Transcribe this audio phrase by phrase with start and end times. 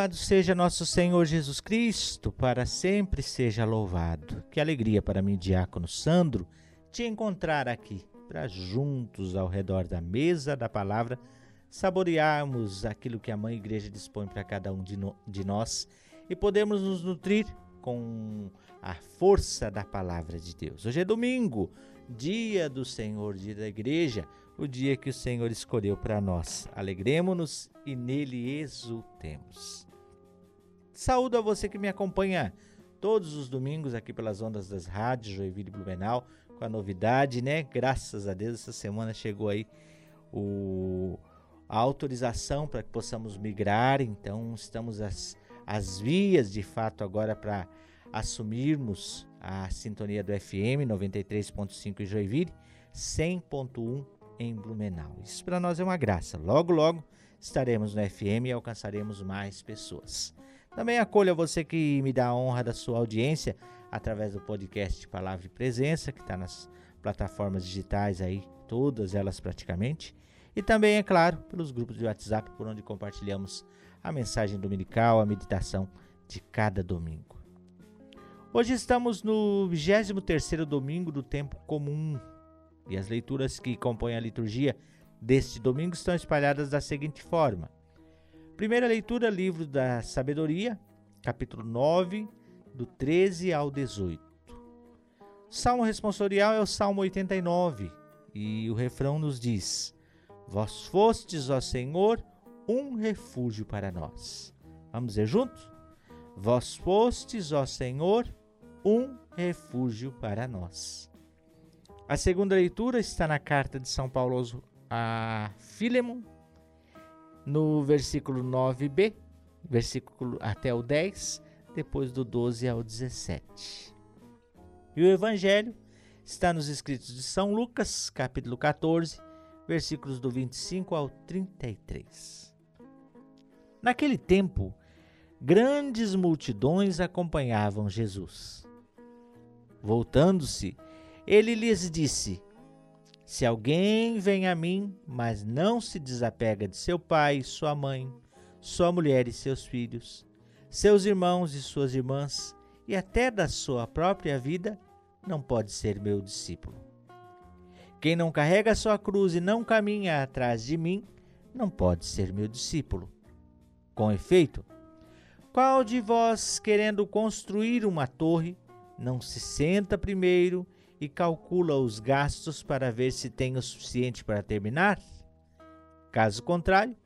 [0.00, 4.42] Louvado seja nosso Senhor Jesus Cristo, para sempre seja louvado.
[4.50, 6.48] Que alegria para mim, diácono Sandro,
[6.90, 11.18] te encontrar aqui, para juntos ao redor da mesa da palavra
[11.68, 15.86] saborearmos aquilo que a Mãe Igreja dispõe para cada um de, no, de nós
[16.30, 17.44] e podemos nos nutrir
[17.82, 20.86] com a força da palavra de Deus.
[20.86, 21.70] Hoje é domingo,
[22.08, 24.26] dia do Senhor, dia da igreja,
[24.56, 26.66] o dia que o Senhor escolheu para nós.
[26.74, 29.89] Alegremos-nos e nele exultemos.
[31.00, 32.52] Saúdo a você que me acompanha
[33.00, 36.26] todos os domingos aqui pelas ondas das rádios Joinville Blumenau,
[36.58, 37.62] com a novidade, né?
[37.62, 39.66] Graças a Deus, essa semana chegou aí
[40.30, 41.18] o,
[41.66, 47.66] a autorização para que possamos migrar, então estamos às, às vias de fato agora para
[48.12, 52.52] assumirmos a sintonia do FM 93.5 em Joinville,
[52.94, 54.04] 100.1
[54.38, 55.16] em Blumenau.
[55.24, 56.36] Isso para nós é uma graça.
[56.36, 57.02] Logo, logo
[57.40, 60.38] estaremos no FM e alcançaremos mais pessoas.
[60.74, 63.56] Também acolho você que me dá a honra da sua audiência
[63.90, 66.70] através do podcast Palavra e Presença, que está nas
[67.02, 70.16] plataformas digitais aí, todas elas praticamente.
[70.54, 73.66] E também, é claro, pelos grupos de WhatsApp, por onde compartilhamos
[74.02, 75.88] a mensagem dominical, a meditação
[76.28, 77.36] de cada domingo.
[78.52, 82.18] Hoje estamos no 23º domingo do tempo comum
[82.88, 84.76] e as leituras que compõem a liturgia
[85.20, 87.70] deste domingo estão espalhadas da seguinte forma.
[88.60, 90.78] Primeira leitura, livro da sabedoria,
[91.22, 92.28] capítulo 9,
[92.74, 94.22] do 13 ao 18.
[95.48, 97.90] Salmo responsorial é o Salmo 89
[98.34, 99.94] e o refrão nos diz:
[100.46, 102.22] Vós fostes, ó Senhor,
[102.68, 104.54] um refúgio para nós.
[104.92, 105.72] Vamos dizer juntos?
[106.36, 108.28] Vós fostes, ó Senhor,
[108.84, 111.10] um refúgio para nós.
[112.06, 116.20] A segunda leitura está na carta de São Paulo a Filemon,
[117.44, 119.14] no versículo 9b,
[119.64, 121.42] versículo até o 10,
[121.74, 123.94] depois do 12 ao 17.
[124.96, 125.74] E o evangelho
[126.24, 129.18] está nos escritos de São Lucas, capítulo 14,
[129.66, 132.54] versículos do 25 ao 33.
[133.82, 134.74] Naquele tempo,
[135.40, 138.66] grandes multidões acompanhavam Jesus.
[139.82, 140.76] Voltando-se,
[141.26, 142.42] ele lhes disse:
[143.30, 148.12] Se alguém vem a mim, mas não se desapega de seu pai, sua mãe,
[148.60, 150.26] sua mulher e seus filhos,
[150.68, 152.56] seus irmãos e suas irmãs,
[152.88, 154.76] e até da sua própria vida,
[155.24, 156.84] não pode ser meu discípulo.
[158.00, 161.06] Quem não carrega sua cruz e não caminha atrás de mim,
[161.54, 163.08] não pode ser meu discípulo.
[163.94, 164.64] Com efeito,
[165.52, 168.58] qual de vós, querendo construir uma torre,
[168.98, 174.42] não se senta primeiro e calcula os gastos para ver se tem o suficiente para
[174.42, 175.00] terminar?
[176.12, 176.96] Caso contrário,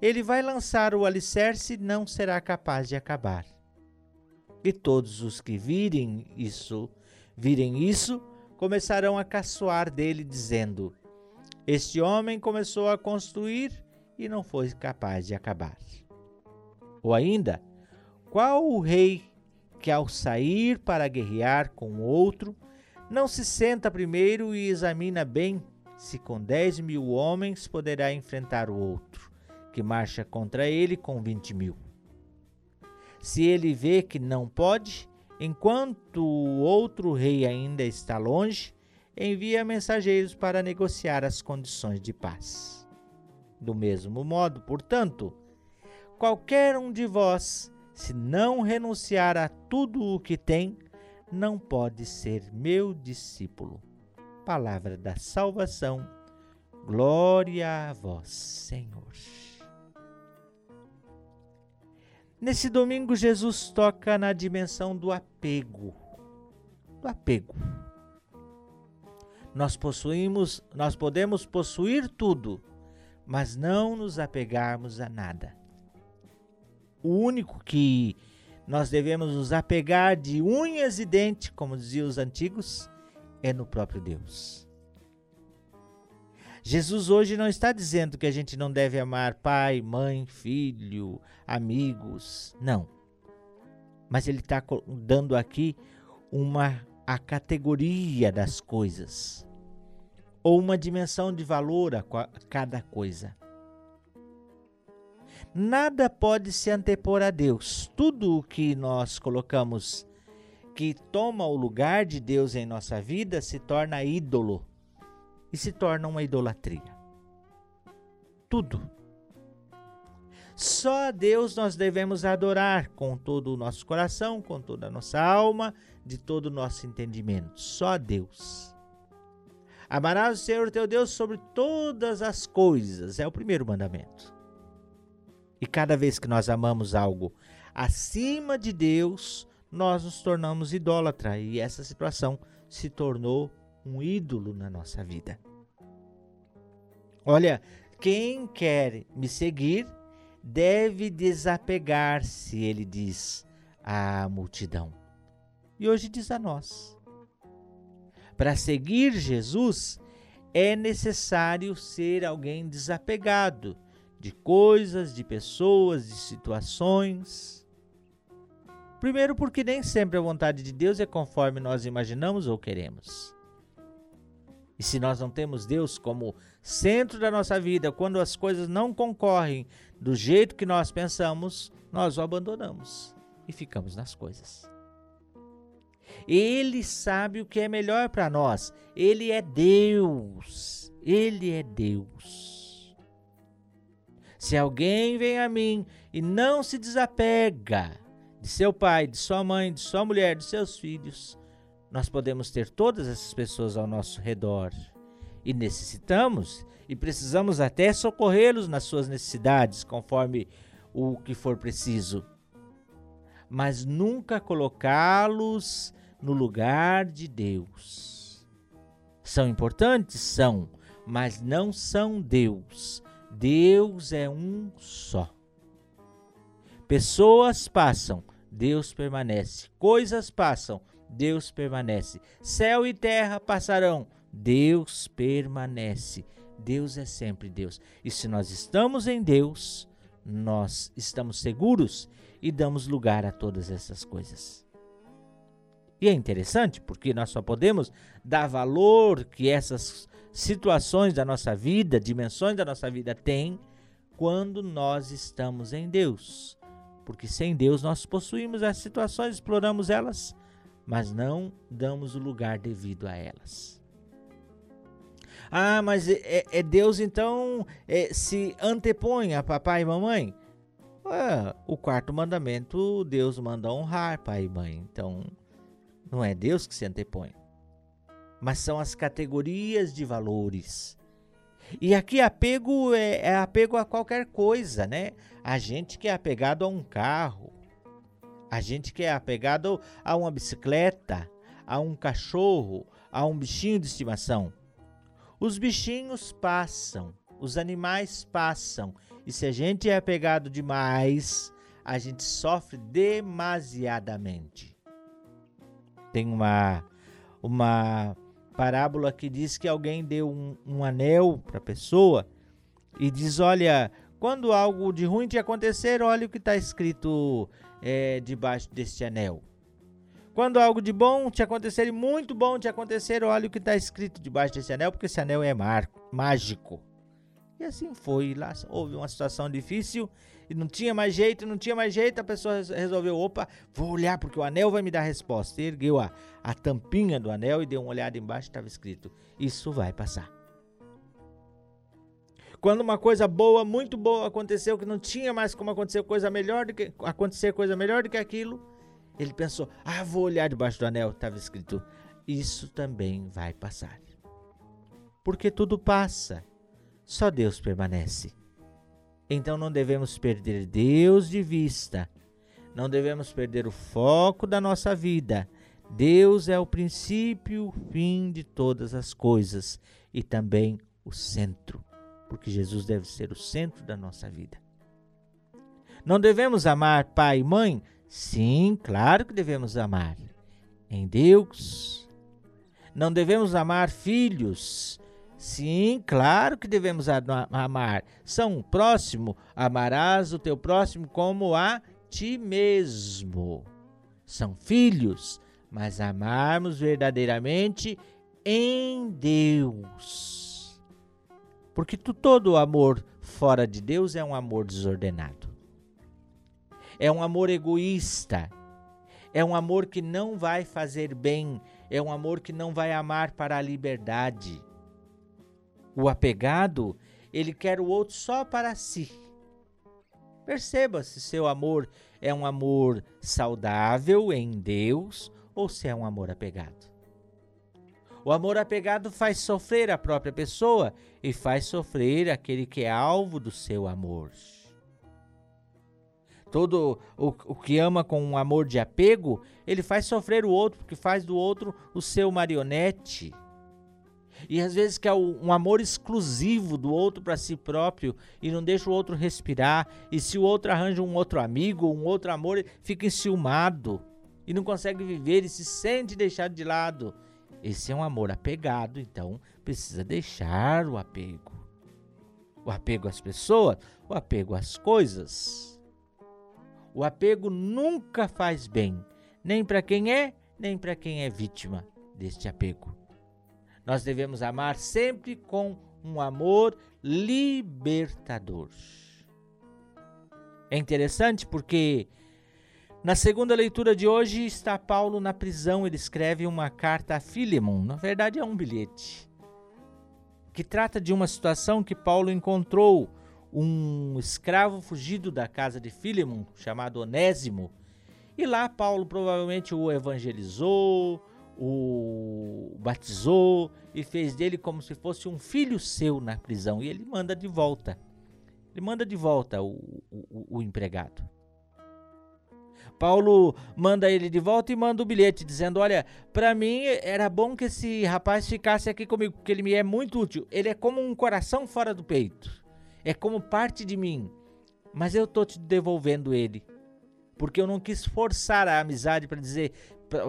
[0.00, 3.44] ele vai lançar o alicerce e não será capaz de acabar.
[4.64, 6.90] E todos os que virem isso,
[7.36, 8.22] virem isso,
[8.56, 10.92] começarão a caçoar dele, dizendo:
[11.66, 13.72] Este homem começou a construir
[14.18, 15.78] e não foi capaz de acabar.
[17.02, 17.62] Ou ainda,
[18.30, 19.24] qual o rei
[19.80, 22.56] que, ao sair para guerrear com outro,
[23.10, 25.62] não se senta primeiro e examina bem
[25.96, 29.30] se com dez mil homens poderá enfrentar o outro,
[29.72, 31.76] que marcha contra ele com vinte mil?
[33.20, 35.08] Se ele vê que não pode,
[35.40, 38.74] Enquanto o outro rei ainda está longe,
[39.16, 42.88] envia mensageiros para negociar as condições de paz.
[43.60, 45.32] Do mesmo modo, portanto,
[46.18, 50.76] qualquer um de vós, se não renunciar a tudo o que tem,
[51.30, 53.82] não pode ser meu discípulo.
[54.44, 56.08] Palavra da salvação.
[56.86, 59.12] Glória a vós, Senhor.
[62.40, 65.94] Nesse domingo, Jesus toca na dimensão do apego.
[67.02, 67.54] Do apego.
[69.54, 72.62] Nós possuímos, nós podemos possuir tudo,
[73.26, 75.56] mas não nos apegarmos a nada.
[77.02, 78.16] O único que
[78.68, 82.88] nós devemos nos apegar de unhas e dentes, como diziam os antigos,
[83.42, 84.68] é no próprio Deus.
[86.62, 92.54] Jesus hoje não está dizendo que a gente não deve amar pai, mãe, filho, amigos.
[92.60, 92.86] Não.
[94.10, 95.74] Mas ele está dando aqui
[96.30, 99.46] uma a categoria das coisas
[100.42, 102.04] ou uma dimensão de valor a
[102.50, 103.34] cada coisa.
[105.58, 107.90] Nada pode se antepor a Deus.
[107.96, 110.06] Tudo o que nós colocamos
[110.72, 114.64] que toma o lugar de Deus em nossa vida se torna ídolo
[115.52, 116.96] e se torna uma idolatria.
[118.48, 118.88] Tudo.
[120.54, 125.20] Só a Deus nós devemos adorar com todo o nosso coração, com toda a nossa
[125.20, 125.74] alma,
[126.06, 127.60] de todo o nosso entendimento.
[127.60, 128.72] Só a Deus.
[129.90, 134.37] Amarás o Senhor teu Deus sobre todas as coisas, é o primeiro mandamento.
[135.60, 137.32] E cada vez que nós amamos algo
[137.74, 142.38] acima de Deus, nós nos tornamos idólatra e essa situação
[142.68, 143.50] se tornou
[143.84, 145.38] um ídolo na nossa vida.
[147.24, 147.60] Olha,
[148.00, 149.86] quem quer me seguir
[150.42, 153.46] deve desapegar-se, ele diz
[153.82, 154.92] à multidão.
[155.78, 156.96] E hoje diz a nós.
[158.36, 160.00] Para seguir Jesus
[160.54, 163.76] é necessário ser alguém desapegado
[164.18, 167.66] de coisas, de pessoas, de situações.
[169.00, 173.34] Primeiro, porque nem sempre a vontade de Deus é conforme nós imaginamos ou queremos.
[174.78, 178.94] E se nós não temos Deus como centro da nossa vida, quando as coisas não
[178.94, 179.66] concorrem
[180.00, 183.14] do jeito que nós pensamos, nós o abandonamos
[183.46, 184.68] e ficamos nas coisas.
[186.26, 188.72] Ele sabe o que é melhor para nós.
[188.94, 190.92] Ele é Deus.
[191.02, 192.57] Ele é Deus.
[194.48, 198.00] Se alguém vem a mim e não se desapega
[198.40, 201.38] de seu pai, de sua mãe, de sua mulher, de seus filhos,
[201.90, 204.72] nós podemos ter todas essas pessoas ao nosso redor
[205.44, 210.48] e necessitamos e precisamos até socorrê-los nas suas necessidades, conforme
[210.94, 212.24] o que for preciso.
[213.50, 215.92] Mas nunca colocá-los
[216.22, 218.48] no lugar de Deus.
[219.22, 220.22] São importantes?
[220.22, 220.70] São,
[221.06, 223.06] mas não são Deus.
[223.30, 225.32] Deus é um só.
[226.86, 229.68] Pessoas passam, Deus permanece.
[229.78, 232.20] Coisas passam, Deus permanece.
[232.40, 236.24] Céu e terra passarão, Deus permanece.
[236.58, 237.80] Deus é sempre Deus.
[238.04, 239.88] E se nós estamos em Deus,
[240.24, 242.08] nós estamos seguros
[242.42, 244.66] e damos lugar a todas essas coisas.
[246.00, 247.92] E é interessante porque nós só podemos
[248.24, 250.08] dar valor que essas
[250.38, 253.58] situações da nossa vida, dimensões da nossa vida têm,
[254.16, 256.56] quando nós estamos em Deus.
[257.04, 260.36] Porque sem Deus nós possuímos as situações, exploramos elas,
[260.86, 263.82] mas não damos o lugar devido a elas.
[265.50, 270.32] Ah, mas é, é Deus então é, se antepõe a papai e mamãe?
[271.04, 274.86] Ah, o quarto mandamento, Deus manda honrar pai e mãe.
[274.88, 275.24] Então,
[276.08, 277.32] não é Deus que se antepõe,
[278.40, 280.96] mas são as categorias de valores.
[281.80, 285.10] E aqui apego é, é apego a qualquer coisa, né?
[285.44, 287.52] A gente que é apegado a um carro,
[288.50, 291.30] a gente que é apegado a uma bicicleta,
[291.66, 294.52] a um cachorro, a um bichinho de estimação.
[295.38, 298.94] Os bichinhos passam, os animais passam,
[299.26, 301.52] e se a gente é apegado demais,
[301.84, 304.76] a gente sofre demasiadamente.
[306.12, 306.82] Tem uma,
[307.42, 308.16] uma
[308.58, 312.26] parábola que diz que alguém deu um, um anel para a pessoa
[312.98, 313.88] e diz: Olha,
[314.18, 317.48] quando algo de ruim te acontecer, olha o que está escrito
[317.80, 319.44] é, debaixo deste anel.
[320.34, 323.76] Quando algo de bom te acontecer e muito bom te acontecer, olha o que está
[323.76, 325.54] escrito debaixo desse anel, porque esse anel é
[326.10, 326.80] mágico.
[327.58, 328.34] E assim foi.
[328.34, 330.08] Lá houve uma situação difícil
[330.48, 332.20] e não tinha mais jeito, não tinha mais jeito.
[332.20, 335.60] A pessoa resolveu: opa, vou olhar porque o anel vai me dar resposta.
[335.60, 336.12] E ergueu a,
[336.42, 340.30] a tampinha do anel e deu uma olhada embaixo estava escrito: Isso vai passar.
[342.60, 346.66] Quando uma coisa boa, muito boa aconteceu, que não tinha mais como acontecer coisa melhor
[346.66, 348.60] do que acontecer coisa melhor do que aquilo,
[349.18, 351.82] ele pensou: "Ah, vou olhar debaixo do anel", estava escrito:
[352.26, 354.00] "Isso também vai passar".
[355.22, 356.42] Porque tudo passa.
[357.08, 358.32] Só Deus permanece.
[359.28, 362.08] Então não devemos perder Deus de vista.
[362.72, 365.48] Não devemos perder o foco da nossa vida.
[365.90, 369.80] Deus é o princípio o fim de todas as coisas
[370.14, 371.82] e também o centro
[372.28, 374.58] porque Jesus deve ser o centro da nossa vida.
[376.04, 377.82] Não devemos amar pai e mãe?
[378.08, 380.16] Sim, claro que devemos amar.
[380.88, 382.08] Em Deus.
[382.94, 385.00] Não devemos amar filhos?
[385.38, 388.02] Sim, claro que devemos amar.
[388.24, 391.80] São próximo, amarás o teu próximo como a
[392.10, 393.64] ti mesmo.
[394.26, 395.40] São filhos,
[395.70, 397.96] mas amarmos verdadeiramente
[398.44, 400.80] em Deus.
[401.72, 405.48] Porque todo amor fora de Deus é um amor desordenado.
[406.98, 408.50] É um amor egoísta.
[409.32, 411.60] É um amor que não vai fazer bem.
[411.88, 414.60] É um amor que não vai amar para a liberdade.
[416.00, 416.96] O apegado,
[417.32, 419.10] ele quer o outro só para si.
[420.46, 421.88] Perceba se seu amor
[422.20, 426.88] é um amor saudável em Deus ou se é um amor apegado.
[428.24, 433.40] O amor apegado faz sofrer a própria pessoa e faz sofrer aquele que é alvo
[433.40, 434.30] do seu amor.
[436.52, 440.78] Todo o, o que ama com um amor de apego, ele faz sofrer o outro,
[440.78, 443.34] porque faz do outro o seu marionete.
[444.48, 448.90] E às vezes quer um amor exclusivo do outro para si próprio e não deixa
[448.90, 449.88] o outro respirar.
[450.12, 454.02] E se o outro arranja um outro amigo, um outro amor, fica enciumado
[454.46, 457.14] e não consegue viver e se sente deixado de lado.
[457.62, 461.52] Esse é um amor apegado, então precisa deixar o apego.
[462.64, 463.78] O apego às pessoas,
[464.08, 465.78] o apego às coisas.
[466.94, 469.04] O apego nunca faz bem,
[469.42, 472.97] nem para quem é, nem para quem é vítima deste apego.
[473.88, 478.68] Nós devemos amar sempre com um amor libertador.
[480.70, 482.06] É interessante porque
[483.02, 487.82] na segunda leitura de hoje está Paulo na prisão, ele escreve uma carta a Filemon,
[487.82, 489.26] na verdade é um bilhete,
[490.52, 493.08] que trata de uma situação que Paulo encontrou.
[493.50, 497.72] Um escravo fugido da casa de Filemon, chamado Onésimo,
[498.36, 501.24] e lá Paulo provavelmente o evangelizou,
[501.58, 506.82] o batizou e fez dele como se fosse um filho seu na prisão.
[506.82, 507.98] E ele manda de volta.
[508.72, 511.28] Ele manda de volta o, o, o empregado.
[512.98, 517.56] Paulo manda ele de volta e manda o bilhete dizendo: Olha, para mim era bom
[517.56, 520.46] que esse rapaz ficasse aqui comigo, porque ele me é muito útil.
[520.50, 522.62] Ele é como um coração fora do peito,
[523.04, 524.30] é como parte de mim.
[524.92, 526.64] Mas eu tô te devolvendo ele,
[527.36, 529.72] porque eu não quis forçar a amizade para dizer: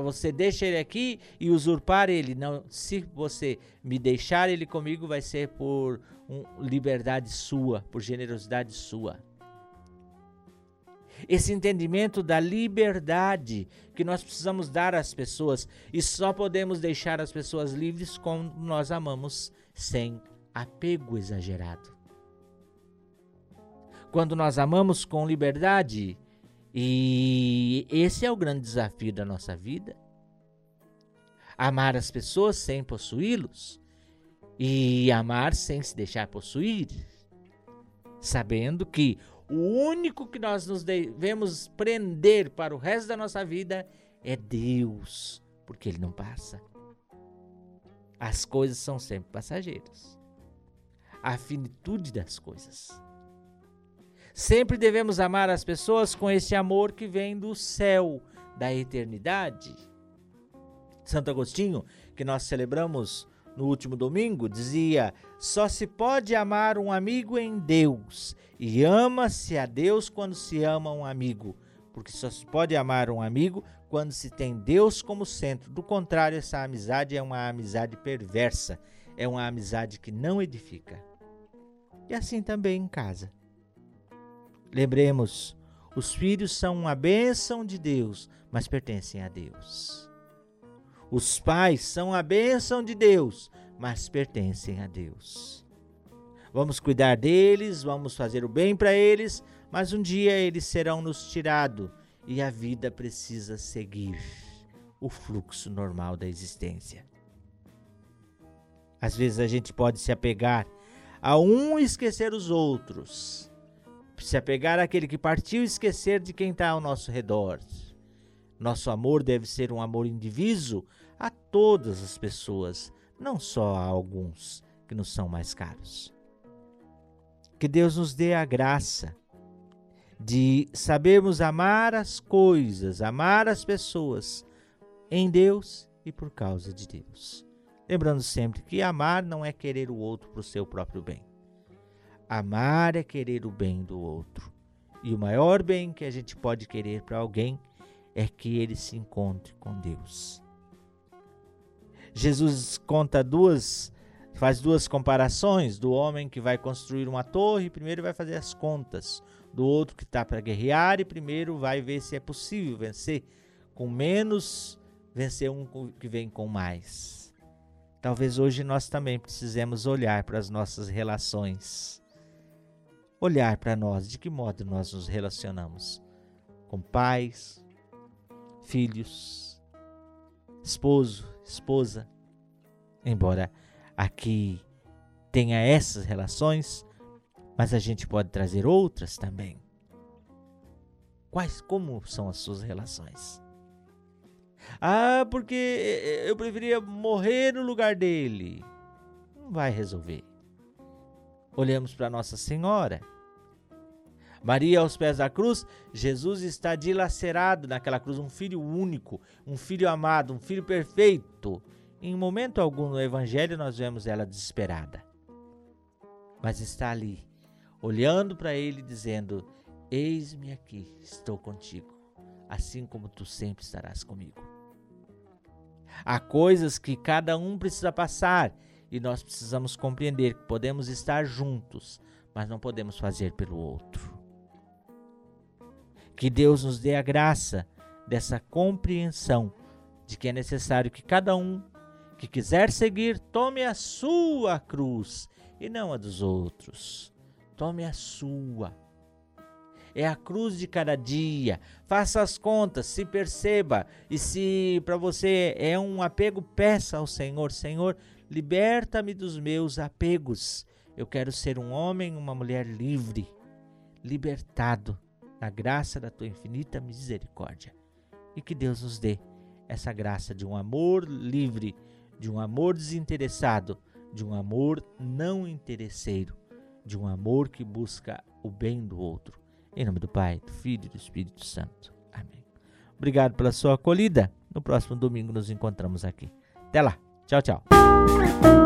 [0.03, 2.35] você deixa ele aqui e usurpar ele.
[2.35, 8.73] Não, se você me deixar ele comigo, vai ser por um, liberdade sua, por generosidade
[8.73, 9.19] sua.
[11.27, 17.31] Esse entendimento da liberdade que nós precisamos dar às pessoas e só podemos deixar as
[17.31, 20.21] pessoas livres quando nós amamos sem
[20.53, 21.97] apego exagerado.
[24.11, 26.17] Quando nós amamos com liberdade,
[26.73, 29.95] e esse é o grande desafio da nossa vida.
[31.57, 33.81] Amar as pessoas sem possuí-los
[34.57, 36.87] e amar sem se deixar possuir,
[38.21, 39.17] sabendo que
[39.49, 43.87] o único que nós nos devemos prender para o resto da nossa vida
[44.23, 46.61] é Deus, porque Ele não passa.
[48.19, 50.19] As coisas são sempre passageiras.
[51.23, 52.89] A finitude das coisas.
[54.39, 58.21] Sempre devemos amar as pessoas com esse amor que vem do céu,
[58.57, 59.75] da eternidade.
[61.03, 61.83] Santo Agostinho,
[62.15, 63.27] que nós celebramos
[63.57, 69.65] no último domingo, dizia: só se pode amar um amigo em Deus, e ama-se a
[69.65, 71.57] Deus quando se ama um amigo,
[71.91, 75.69] porque só se pode amar um amigo quando se tem Deus como centro.
[75.69, 78.79] Do contrário, essa amizade é uma amizade perversa,
[79.17, 80.97] é uma amizade que não edifica.
[82.07, 83.37] E assim também em casa.
[84.71, 85.57] Lembremos,
[85.95, 90.09] os filhos são uma bênção de Deus, mas pertencem a Deus.
[91.09, 93.49] Os pais são a bênção de Deus,
[93.79, 95.65] mas pertencem a Deus.
[96.53, 101.31] Vamos cuidar deles, vamos fazer o bem para eles, mas um dia eles serão nos
[101.31, 101.89] tirados
[102.27, 104.19] e a vida precisa seguir
[105.01, 107.05] o fluxo normal da existência.
[109.01, 110.67] Às vezes a gente pode se apegar
[111.21, 113.48] a um e esquecer os outros
[114.23, 117.59] se apegar àquele que partiu e esquecer de quem está ao nosso redor.
[118.59, 120.85] Nosso amor deve ser um amor indiviso
[121.17, 126.13] a todas as pessoas, não só a alguns que nos são mais caros.
[127.57, 129.15] Que Deus nos dê a graça
[130.19, 134.45] de sabermos amar as coisas, amar as pessoas
[135.09, 137.45] em Deus e por causa de Deus.
[137.87, 141.28] Lembrando sempre que amar não é querer o outro para o seu próprio bem.
[142.29, 144.53] Amar é querer o bem do outro.
[145.01, 147.59] E o maior bem que a gente pode querer para alguém
[148.13, 150.39] é que ele se encontre com Deus.
[152.13, 153.91] Jesus conta duas,
[154.35, 159.23] faz duas comparações do homem que vai construir uma torre, primeiro vai fazer as contas,
[159.51, 163.23] do outro que está para guerrear e primeiro vai ver se é possível vencer
[163.73, 164.77] com menos,
[165.15, 165.65] vencer um
[165.99, 167.33] que vem com mais.
[167.99, 171.99] Talvez hoje nós também precisemos olhar para as nossas relações
[173.19, 176.01] olhar para nós, de que modo nós nos relacionamos
[176.67, 177.63] com pais,
[178.63, 179.61] filhos,
[180.63, 182.07] esposo, esposa.
[183.03, 183.51] Embora
[183.97, 184.61] aqui
[185.31, 186.85] tenha essas relações,
[187.57, 189.61] mas a gente pode trazer outras também.
[191.31, 193.41] Quais, como são as suas relações?
[194.81, 198.63] Ah, porque eu preferia morrer no lugar dele.
[199.35, 200.23] Não vai resolver.
[201.59, 203.01] Olhamos para Nossa Senhora.
[204.41, 209.89] Maria aos pés da cruz, Jesus está dilacerado naquela cruz, um filho único, um filho
[209.89, 211.61] amado, um filho perfeito.
[212.01, 215.03] Em momento algum no Evangelho nós vemos ela desesperada.
[216.41, 217.27] Mas está ali,
[217.81, 219.45] olhando para ele, dizendo:
[219.91, 221.93] Eis-me aqui, estou contigo,
[222.47, 224.41] assim como tu sempre estarás comigo.
[226.05, 228.55] Há coisas que cada um precisa passar
[228.91, 231.99] e nós precisamos compreender que podemos estar juntos,
[232.33, 234.17] mas não podemos fazer pelo outro.
[236.15, 237.67] Que Deus nos dê a graça
[238.07, 239.53] dessa compreensão
[240.05, 241.63] de que é necessário que cada um
[242.17, 245.29] que quiser seguir tome a sua cruz
[245.59, 247.13] e não a dos outros.
[247.55, 248.73] Tome a sua
[249.93, 251.59] é a cruz de cada dia.
[251.85, 253.85] Faça as contas, se perceba.
[254.09, 257.97] E se para você é um apego, peça ao Senhor: Senhor,
[258.29, 260.65] liberta-me dos meus apegos.
[260.95, 263.31] Eu quero ser um homem, uma mulher livre,
[264.03, 264.97] libertado
[265.39, 267.73] na graça da tua infinita misericórdia.
[268.35, 269.19] E que Deus nos dê
[269.67, 271.75] essa graça de um amor livre,
[272.19, 273.77] de um amor desinteressado,
[274.13, 276.35] de um amor não interesseiro,
[276.85, 279.39] de um amor que busca o bem do outro
[279.75, 281.93] em nome do Pai, do Filho e do Espírito Santo.
[282.11, 282.43] Amém.
[282.97, 284.31] Obrigado pela sua acolhida.
[284.53, 286.31] No próximo domingo nos encontramos aqui.
[286.67, 287.08] Até lá.
[287.29, 288.58] Tchau, tchau.